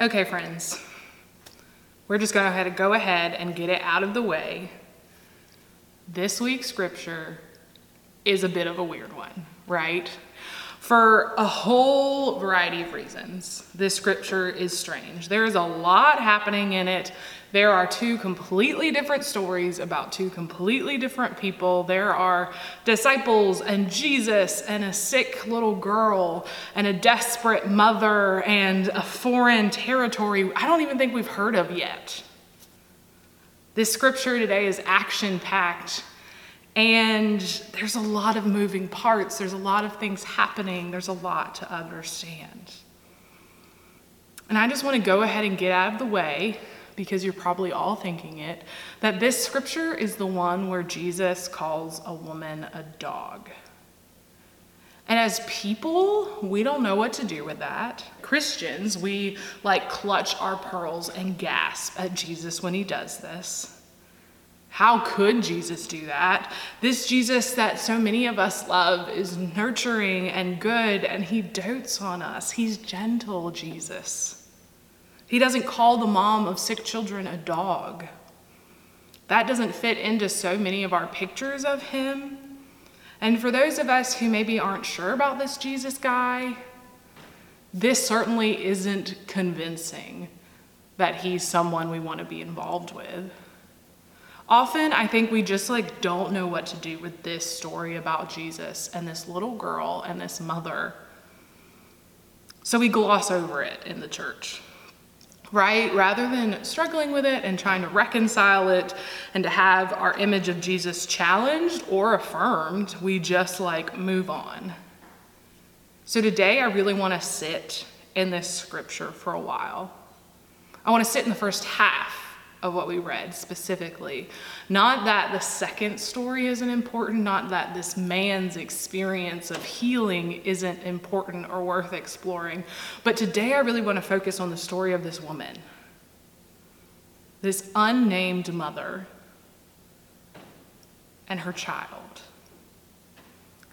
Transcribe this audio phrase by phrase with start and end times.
[0.00, 0.82] Okay, friends,
[2.08, 4.70] we're just going to go ahead and get it out of the way.
[6.08, 7.38] This week's scripture
[8.24, 10.08] is a bit of a weird one, right?
[10.78, 15.28] For a whole variety of reasons, this scripture is strange.
[15.28, 17.12] There is a lot happening in it.
[17.52, 21.82] There are two completely different stories about two completely different people.
[21.82, 22.52] There are
[22.84, 29.70] disciples and Jesus and a sick little girl and a desperate mother and a foreign
[29.70, 32.22] territory I don't even think we've heard of yet.
[33.74, 36.04] This scripture today is action packed
[36.76, 37.40] and
[37.72, 41.56] there's a lot of moving parts, there's a lot of things happening, there's a lot
[41.56, 42.74] to understand.
[44.48, 46.60] And I just want to go ahead and get out of the way
[47.00, 48.62] because you're probably all thinking it
[49.00, 53.48] that this scripture is the one where Jesus calls a woman a dog.
[55.08, 58.04] And as people, we don't know what to do with that.
[58.20, 63.80] Christians, we like clutch our pearls and gasp at Jesus when he does this.
[64.68, 66.52] How could Jesus do that?
[66.82, 72.02] This Jesus that so many of us love is nurturing and good, and he dotes
[72.02, 72.50] on us.
[72.50, 74.39] He's gentle, Jesus.
[75.30, 78.04] He doesn't call the mom of sick children a dog.
[79.28, 82.36] That doesn't fit into so many of our pictures of him.
[83.20, 86.56] And for those of us who maybe aren't sure about this Jesus guy,
[87.72, 90.26] this certainly isn't convincing
[90.96, 93.30] that he's someone we want to be involved with.
[94.48, 98.30] Often, I think we just like don't know what to do with this story about
[98.30, 100.92] Jesus and this little girl and this mother.
[102.64, 104.60] So we gloss over it in the church,
[105.52, 105.92] right?
[105.94, 108.94] Rather than struggling with it and trying to reconcile it
[109.34, 114.72] and to have our image of Jesus challenged or affirmed, we just like move on.
[116.04, 119.92] So today, I really want to sit in this scripture for a while.
[120.84, 122.29] I want to sit in the first half
[122.62, 124.28] of what we read specifically.
[124.68, 130.82] Not that the second story isn't important, not that this man's experience of healing isn't
[130.82, 132.64] important or worth exploring,
[133.02, 135.56] but today I really want to focus on the story of this woman,
[137.40, 139.06] this unnamed mother,
[141.28, 142.20] and her child.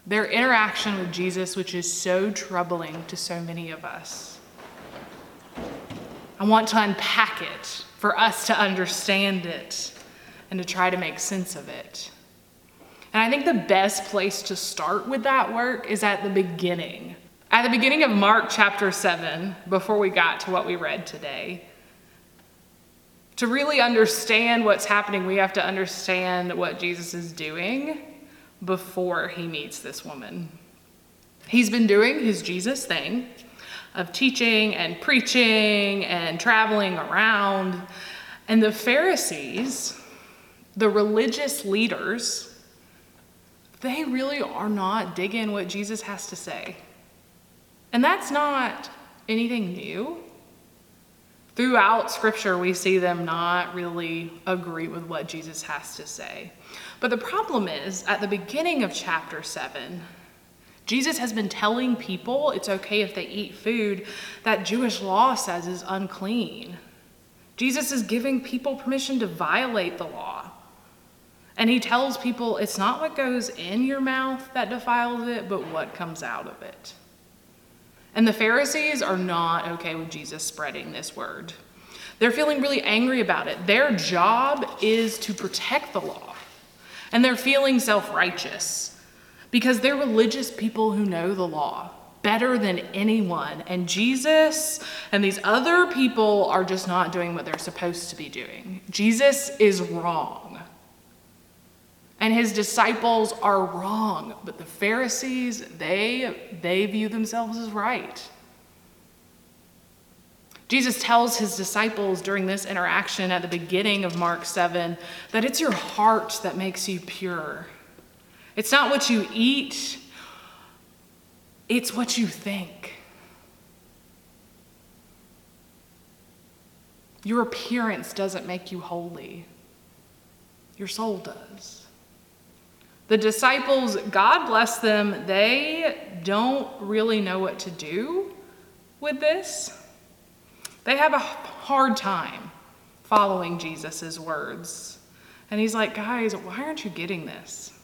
[0.06, 4.38] Their interaction with Jesus, which is so troubling to so many of us.
[6.40, 9.92] I want to unpack it for us to understand it
[10.52, 12.12] and to try to make sense of it.
[13.12, 17.16] And I think the best place to start with that work is at the beginning.
[17.50, 21.64] At the beginning of Mark chapter 7, before we got to what we read today,
[23.34, 28.00] to really understand what's happening, we have to understand what Jesus is doing
[28.64, 30.56] before he meets this woman.
[31.48, 33.28] He's been doing his Jesus thing
[33.94, 37.80] of teaching and preaching and traveling around.
[38.48, 39.98] And the Pharisees,
[40.76, 42.54] the religious leaders,
[43.80, 46.76] they really are not digging what Jesus has to say.
[47.92, 48.90] And that's not
[49.28, 50.18] anything new.
[51.54, 56.52] Throughout Scripture, we see them not really agree with what Jesus has to say.
[57.00, 60.00] But the problem is, at the beginning of chapter 7,
[60.88, 64.06] Jesus has been telling people it's okay if they eat food
[64.42, 66.78] that Jewish law says is unclean.
[67.58, 70.50] Jesus is giving people permission to violate the law.
[71.58, 75.66] And he tells people it's not what goes in your mouth that defiles it, but
[75.68, 76.94] what comes out of it.
[78.14, 81.52] And the Pharisees are not okay with Jesus spreading this word.
[82.18, 83.66] They're feeling really angry about it.
[83.66, 86.34] Their job is to protect the law,
[87.12, 88.97] and they're feeling self righteous
[89.50, 91.92] because they're religious people who know the law
[92.22, 93.62] better than anyone.
[93.66, 94.80] And Jesus
[95.12, 98.80] and these other people are just not doing what they're supposed to be doing.
[98.90, 100.60] Jesus is wrong.
[102.20, 108.28] And his disciples are wrong, but the Pharisees, they they view themselves as right.
[110.66, 114.98] Jesus tells his disciples during this interaction at the beginning of Mark 7
[115.30, 117.66] that it's your heart that makes you pure.
[118.58, 120.00] It's not what you eat,
[121.68, 122.94] it's what you think.
[127.22, 129.44] Your appearance doesn't make you holy,
[130.76, 131.86] your soul does.
[133.06, 138.34] The disciples, God bless them, they don't really know what to do
[138.98, 139.70] with this.
[140.82, 142.50] They have a hard time
[143.04, 144.98] following Jesus' words.
[145.48, 147.77] And he's like, guys, why aren't you getting this?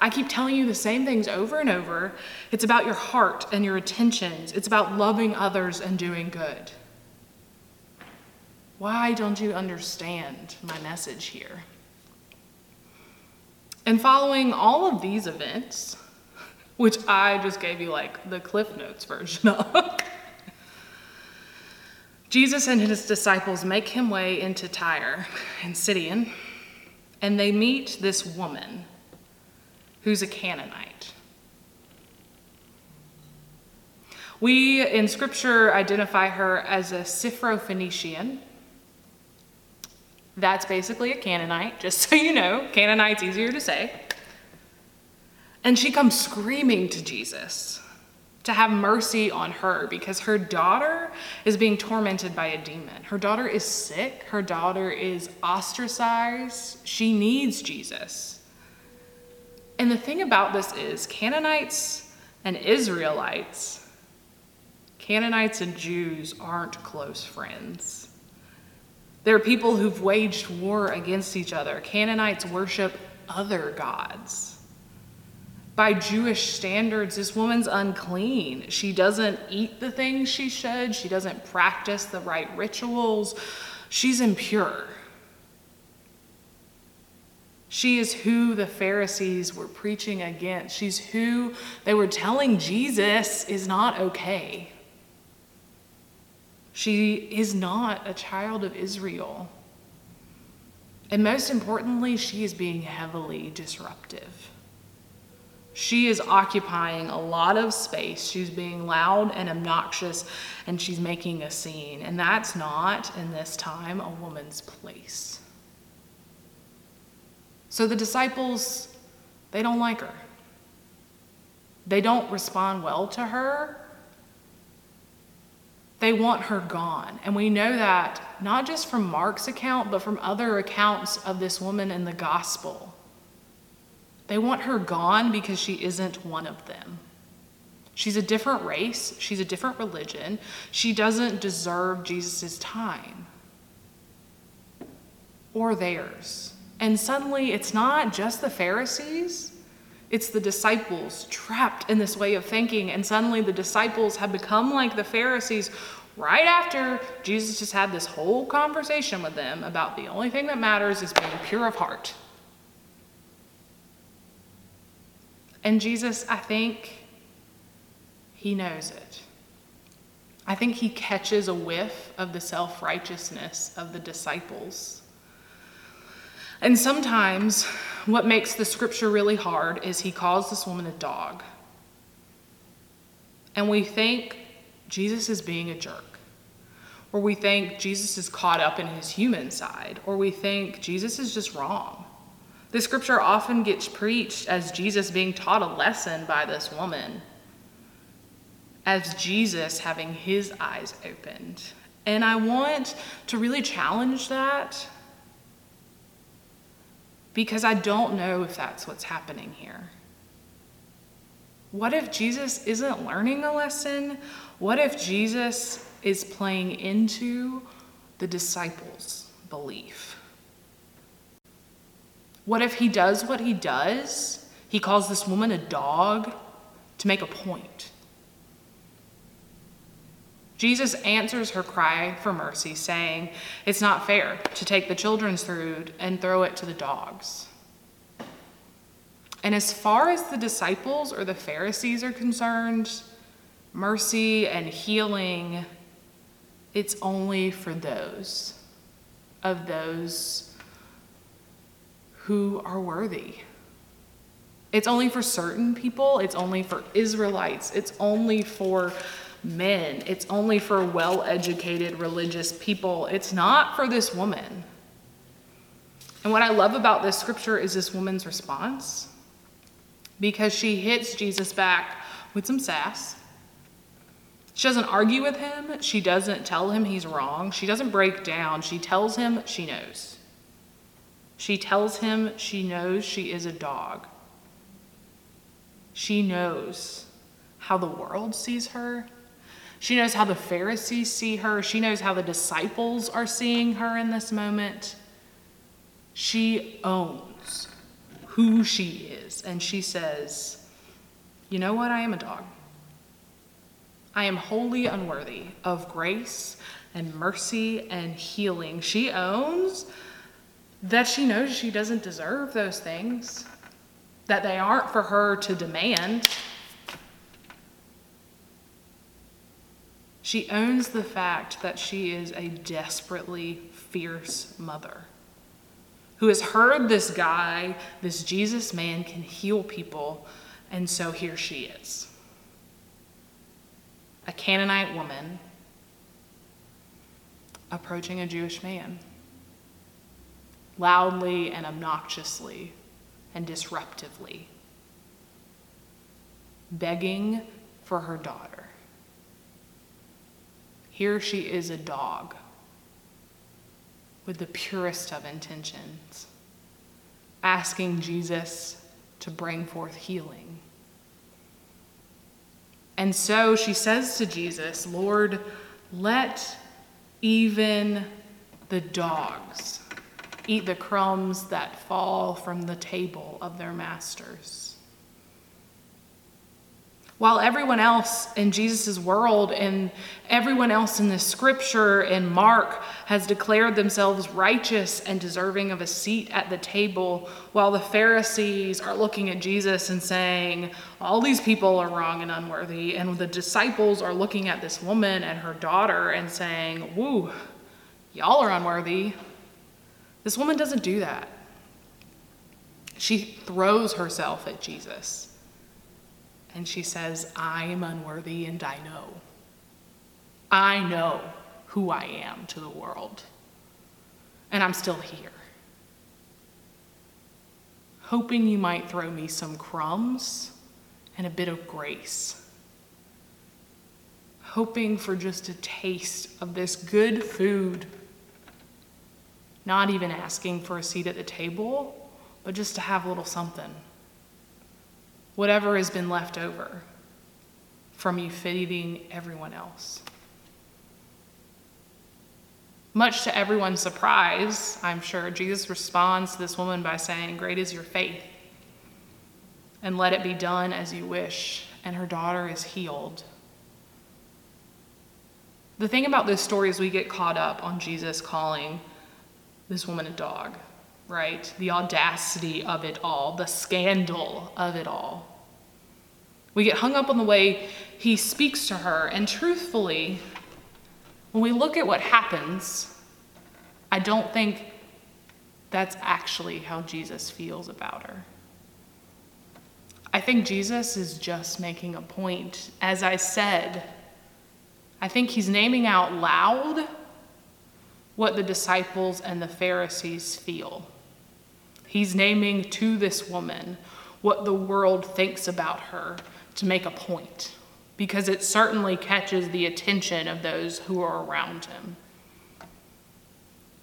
[0.00, 2.12] I keep telling you the same things over and over.
[2.52, 6.70] It's about your heart and your intentions, it's about loving others and doing good.
[8.78, 11.62] Why don't you understand my message here?
[13.86, 15.96] And following all of these events,
[16.76, 19.98] which I just gave you like the Cliff Notes version of,
[22.28, 25.26] Jesus and his disciples make him way into Tyre
[25.62, 26.30] and Sidon,
[27.22, 28.84] and they meet this woman
[30.06, 31.12] who's a Canaanite.
[34.38, 38.38] We in scripture identify her as a Syrophoenician.
[40.36, 42.68] That's basically a Canaanite, just so you know.
[42.72, 43.90] Canaanite's easier to say.
[45.64, 47.82] And she comes screaming to Jesus
[48.44, 51.10] to have mercy on her because her daughter
[51.44, 53.02] is being tormented by a demon.
[53.02, 56.78] Her daughter is sick, her daughter is ostracized.
[56.86, 58.35] She needs Jesus.
[59.78, 62.12] And the thing about this is, Canaanites
[62.44, 63.86] and Israelites,
[64.98, 68.08] Canaanites and Jews aren't close friends.
[69.24, 71.80] They're people who've waged war against each other.
[71.80, 72.92] Canaanites worship
[73.28, 74.56] other gods
[75.76, 78.70] by Jewish standards, this woman's unclean.
[78.70, 83.38] She doesn't eat the things she should, she doesn't practice the right rituals,
[83.90, 84.84] she's impure.
[87.76, 90.74] She is who the Pharisees were preaching against.
[90.74, 91.52] She's who
[91.84, 94.70] they were telling Jesus is not okay.
[96.72, 99.50] She is not a child of Israel.
[101.10, 104.48] And most importantly, she is being heavily disruptive.
[105.74, 108.24] She is occupying a lot of space.
[108.26, 110.24] She's being loud and obnoxious,
[110.66, 112.00] and she's making a scene.
[112.00, 115.40] And that's not, in this time, a woman's place.
[117.76, 118.88] So the disciples,
[119.50, 120.14] they don't like her.
[121.86, 123.76] They don't respond well to her.
[125.98, 127.20] They want her gone.
[127.22, 131.60] And we know that not just from Mark's account, but from other accounts of this
[131.60, 132.94] woman in the gospel.
[134.26, 136.98] They want her gone because she isn't one of them.
[137.94, 140.38] She's a different race, she's a different religion.
[140.70, 143.26] She doesn't deserve Jesus' time
[145.52, 146.54] or theirs.
[146.80, 149.52] And suddenly, it's not just the Pharisees,
[150.10, 152.90] it's the disciples trapped in this way of thinking.
[152.90, 155.70] And suddenly, the disciples have become like the Pharisees
[156.16, 160.58] right after Jesus just had this whole conversation with them about the only thing that
[160.58, 162.14] matters is being pure of heart.
[165.64, 166.94] And Jesus, I think
[168.34, 169.22] he knows it.
[170.46, 175.02] I think he catches a whiff of the self righteousness of the disciples.
[176.60, 177.64] And sometimes
[178.06, 181.42] what makes the scripture really hard is he calls this woman a dog.
[183.54, 184.38] And we think
[184.88, 186.18] Jesus is being a jerk.
[187.12, 190.00] Or we think Jesus is caught up in his human side.
[190.06, 192.04] Or we think Jesus is just wrong.
[192.72, 197.22] The scripture often gets preached as Jesus being taught a lesson by this woman,
[198.84, 201.62] as Jesus having his eyes opened.
[202.04, 202.94] And I want
[203.28, 204.86] to really challenge that
[207.36, 209.90] because I don't know if that's what's happening here.
[211.70, 214.16] What if Jesus isn't learning a lesson?
[214.58, 217.60] What if Jesus is playing into
[218.16, 220.18] the disciples' belief?
[222.46, 224.48] What if he does what he does?
[224.70, 226.32] He calls this woman a dog
[226.96, 227.90] to make a point.
[230.58, 233.30] Jesus answers her cry for mercy, saying,
[233.66, 237.46] It's not fair to take the children's food and throw it to the dogs.
[239.42, 243.02] And as far as the disciples or the Pharisees are concerned,
[243.72, 245.64] mercy and healing,
[246.72, 248.54] it's only for those
[249.42, 250.54] of those
[252.14, 253.34] who are worthy.
[254.72, 258.92] It's only for certain people, it's only for Israelites, it's only for
[259.46, 263.06] men, it's only for well educated religious people.
[263.06, 264.64] It's not for this woman.
[266.24, 269.08] And what I love about this scripture is this woman's response
[270.18, 272.02] because she hits Jesus back
[272.34, 273.16] with some sass.
[274.54, 275.80] She doesn't argue with him.
[275.80, 277.50] She doesn't tell him he's wrong.
[277.50, 278.62] She doesn't break down.
[278.62, 280.16] She tells him she knows.
[281.36, 284.06] She tells him she knows she is a dog.
[285.92, 287.06] She knows
[287.58, 289.06] how the world sees her.
[289.78, 291.62] She knows how the Pharisees see her.
[291.62, 294.96] She knows how the disciples are seeing her in this moment.
[296.14, 297.68] She owns
[298.26, 299.42] who she is.
[299.42, 300.66] And she says,
[301.50, 301.90] You know what?
[301.90, 302.44] I am a dog.
[304.14, 306.56] I am wholly unworthy of grace
[306.94, 308.80] and mercy and healing.
[308.80, 309.86] She owns
[310.82, 313.44] that she knows she doesn't deserve those things,
[314.26, 316.28] that they aren't for her to demand.
[320.26, 325.04] She owns the fact that she is a desperately fierce mother
[326.16, 330.26] who has heard this guy, this Jesus man, can heal people,
[330.68, 332.08] and so here she is.
[334.26, 335.38] A Canaanite woman
[337.70, 338.98] approaching a Jewish man
[340.76, 342.72] loudly and obnoxiously
[343.32, 344.46] and disruptively,
[346.72, 347.42] begging
[347.84, 348.65] for her daughter.
[350.96, 352.34] Here she is a dog
[354.24, 356.26] with the purest of intentions,
[357.42, 358.80] asking Jesus
[359.20, 360.58] to bring forth healing.
[362.96, 365.38] And so she says to Jesus, Lord,
[365.92, 366.56] let
[367.20, 368.06] even
[368.70, 369.80] the dogs
[370.46, 374.75] eat the crumbs that fall from the table of their masters
[377.18, 379.90] while everyone else in Jesus' world and
[380.28, 385.86] everyone else in the scripture in Mark has declared themselves righteous and deserving of a
[385.86, 390.70] seat at the table, while the Pharisees are looking at Jesus and saying,
[391.00, 395.22] All these people are wrong and unworthy, and the disciples are looking at this woman
[395.22, 397.30] and her daughter and saying, Woo,
[398.12, 399.14] y'all are unworthy.
[400.22, 401.28] This woman doesn't do that.
[402.98, 405.35] She throws herself at Jesus
[406.56, 409.20] and she says, I am unworthy and I know.
[410.50, 411.20] I know
[411.66, 413.22] who I am to the world.
[414.50, 415.32] And I'm still here.
[418.00, 420.52] Hoping you might throw me some crumbs
[421.18, 422.48] and a bit of grace.
[424.40, 427.84] Hoping for just a taste of this good food.
[429.66, 432.10] Not even asking for a seat at the table,
[432.44, 433.74] but just to have a little something
[435.36, 436.82] whatever has been left over
[437.92, 440.02] from you feeding everyone else.
[442.94, 447.72] Much to everyone's surprise, I'm sure, Jesus responds to this woman by saying, Great is
[447.72, 448.22] your faith,
[449.82, 451.66] and let it be done as you wish.
[451.84, 453.22] And her daughter is healed.
[455.78, 458.80] The thing about this story is we get caught up on Jesus calling
[459.68, 460.56] this woman a dog
[461.08, 461.52] right?
[461.58, 465.44] The audacity of it all, the scandal of it all.
[466.54, 470.18] We get hung up on the way he speaks to her, and truthfully,
[471.32, 472.98] when we look at what happens,
[473.92, 474.64] I don't think
[475.70, 478.24] that's actually how Jesus feels about her.
[480.12, 482.70] I think Jesus is just making a point.
[482.80, 483.82] As I said,
[485.00, 486.88] I think he's naming out loud
[488.14, 490.88] what the disciples and the Pharisees feel.
[491.86, 493.78] He's naming to this woman
[494.22, 496.16] what the world thinks about her
[496.56, 497.54] to make a point,
[497.96, 501.96] because it certainly catches the attention of those who are around him.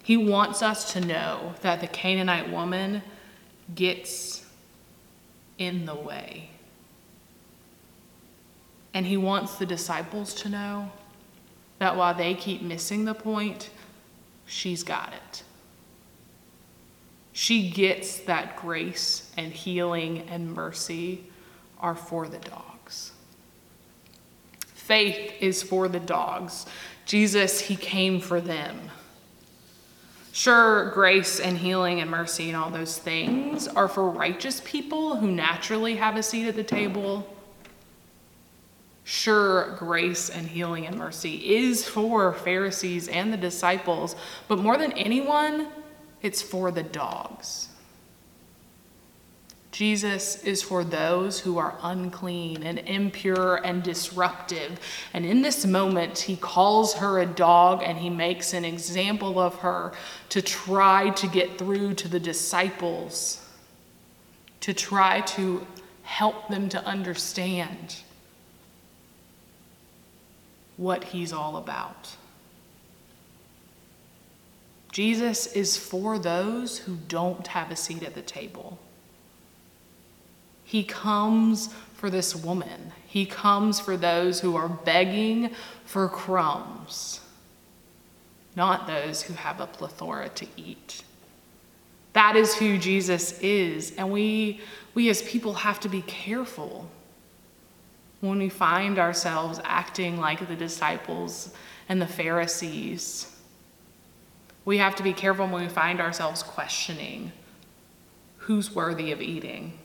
[0.02, 3.02] He wants us to know that the Canaanite woman
[3.74, 4.44] gets
[5.56, 6.50] in the way.
[8.92, 10.92] And he wants the disciples to know
[11.78, 13.70] that while they keep missing the point,
[14.44, 15.43] she's got it
[17.34, 21.24] she gets that grace and healing and mercy
[21.80, 23.10] are for the dogs.
[24.60, 26.64] Faith is for the dogs.
[27.06, 28.88] Jesus, he came for them.
[30.30, 35.28] Sure, grace and healing and mercy and all those things are for righteous people who
[35.28, 37.28] naturally have a seat at the table.
[39.02, 44.14] Sure, grace and healing and mercy is for Pharisees and the disciples,
[44.46, 45.66] but more than anyone,
[46.24, 47.68] it's for the dogs.
[49.70, 54.80] Jesus is for those who are unclean and impure and disruptive.
[55.12, 59.56] And in this moment, he calls her a dog and he makes an example of
[59.56, 59.92] her
[60.30, 63.44] to try to get through to the disciples,
[64.60, 65.66] to try to
[66.04, 67.96] help them to understand
[70.76, 72.16] what he's all about.
[74.94, 78.78] Jesus is for those who don't have a seat at the table.
[80.62, 82.92] He comes for this woman.
[83.04, 85.50] He comes for those who are begging
[85.84, 87.18] for crumbs,
[88.54, 91.02] not those who have a plethora to eat.
[92.12, 94.60] That is who Jesus is, and we,
[94.94, 96.88] we as people have to be careful
[98.20, 101.52] when we find ourselves acting like the disciples
[101.88, 103.33] and the Pharisees.
[104.64, 107.32] We have to be careful when we find ourselves questioning
[108.38, 109.78] who's worthy of eating,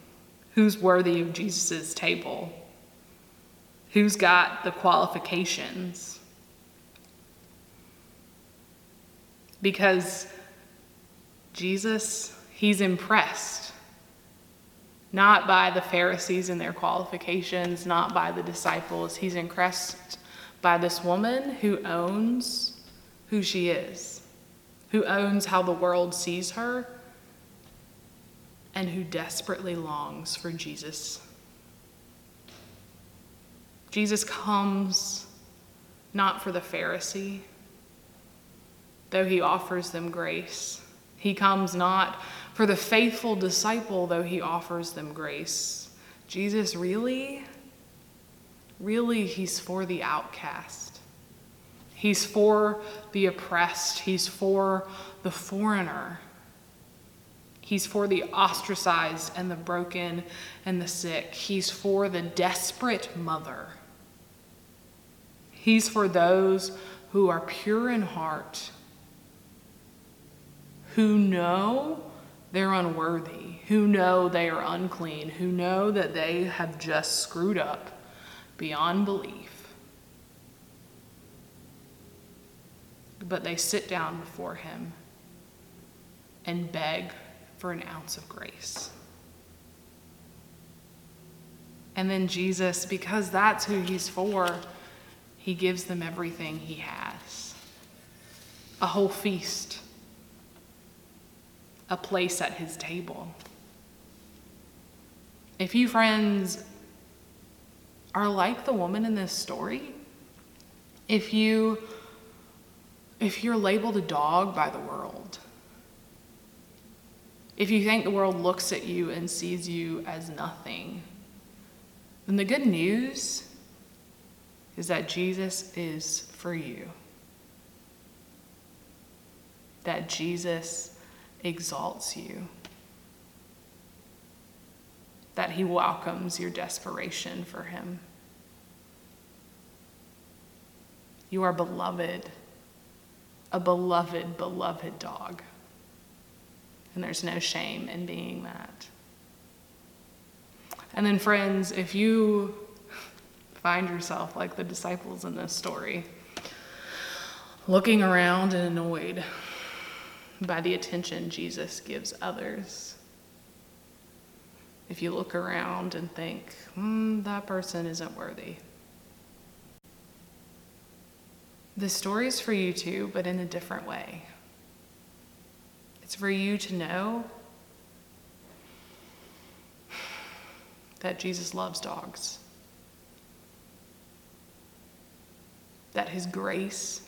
[0.56, 2.52] who's worthy of Jesus' table,
[3.92, 6.20] who's got the qualifications.
[9.62, 10.28] Because
[11.54, 13.74] Jesus, he's impressed
[15.12, 19.16] not by the Pharisees and their qualifications, not by the disciples.
[19.16, 20.20] He's impressed
[20.62, 22.78] by this woman who owns
[23.28, 24.22] who she is,
[24.89, 26.88] who owns how the world sees her,
[28.75, 31.22] and who desperately longs for Jesus.
[33.91, 35.25] Jesus comes
[36.13, 37.39] not for the Pharisee,
[39.10, 40.81] though he offers them grace.
[41.17, 42.22] He comes not
[42.53, 45.89] for the faithful disciple, though he offers them grace.
[46.27, 47.43] Jesus really,
[48.79, 50.99] really, he's for the outcast.
[52.00, 52.79] He's for
[53.12, 54.00] the oppressed.
[54.00, 54.88] He's for
[55.22, 56.22] the foreigner.
[57.60, 60.24] He's for the ostracized and the broken
[60.65, 61.36] and the sick.
[61.36, 63.68] He's for the desperate mother.
[65.51, 66.72] He's for those
[67.12, 68.72] who are pure in heart
[70.96, 72.01] who know
[72.53, 77.91] they're unworthy, who know they are unclean, who know that they have just screwed up
[78.56, 79.59] beyond belief.
[83.28, 84.94] But they sit down before Him
[86.46, 87.12] and beg
[87.58, 88.92] for an ounce of grace.
[91.96, 94.56] And then Jesus, because that's who He's for,
[95.38, 97.56] He gives them everything He has
[98.82, 99.80] a whole feast
[101.90, 103.34] a place at his table.
[105.58, 106.64] If you friends
[108.16, 109.94] are like the woman in this story,
[111.08, 111.80] if you
[113.20, 115.39] if you're labeled a dog by the world,
[117.58, 121.04] if you think the world looks at you and sees you as nothing,
[122.26, 123.50] then the good news
[124.78, 126.89] is that Jesus is for you.
[129.84, 130.96] That Jesus
[131.43, 132.48] exalts you,
[135.36, 138.00] that he welcomes your desperation for him.
[141.30, 142.30] You are beloved,
[143.52, 145.42] a beloved, beloved dog.
[146.96, 148.88] And there's no shame in being that.
[150.94, 152.56] And then, friends, if you
[153.56, 156.04] find yourself like the disciples in this story,
[157.68, 159.24] looking around and annoyed,
[160.42, 162.96] by the attention Jesus gives others.
[164.90, 168.56] If you look around and think, hmm, that person isn't worthy.
[171.80, 174.24] The story is for you too, but in a different way.
[176.04, 177.24] It's for you to know
[181.00, 182.39] that Jesus loves dogs,
[185.94, 187.02] that his grace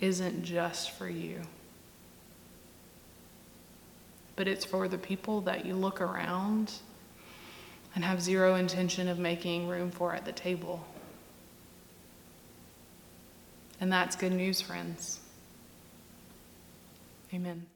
[0.00, 1.42] isn't just for you,
[4.34, 6.72] but it's for the people that you look around
[7.94, 10.84] and have zero intention of making room for at the table.
[13.82, 15.18] And that's good news, friends.
[17.34, 17.66] Amen.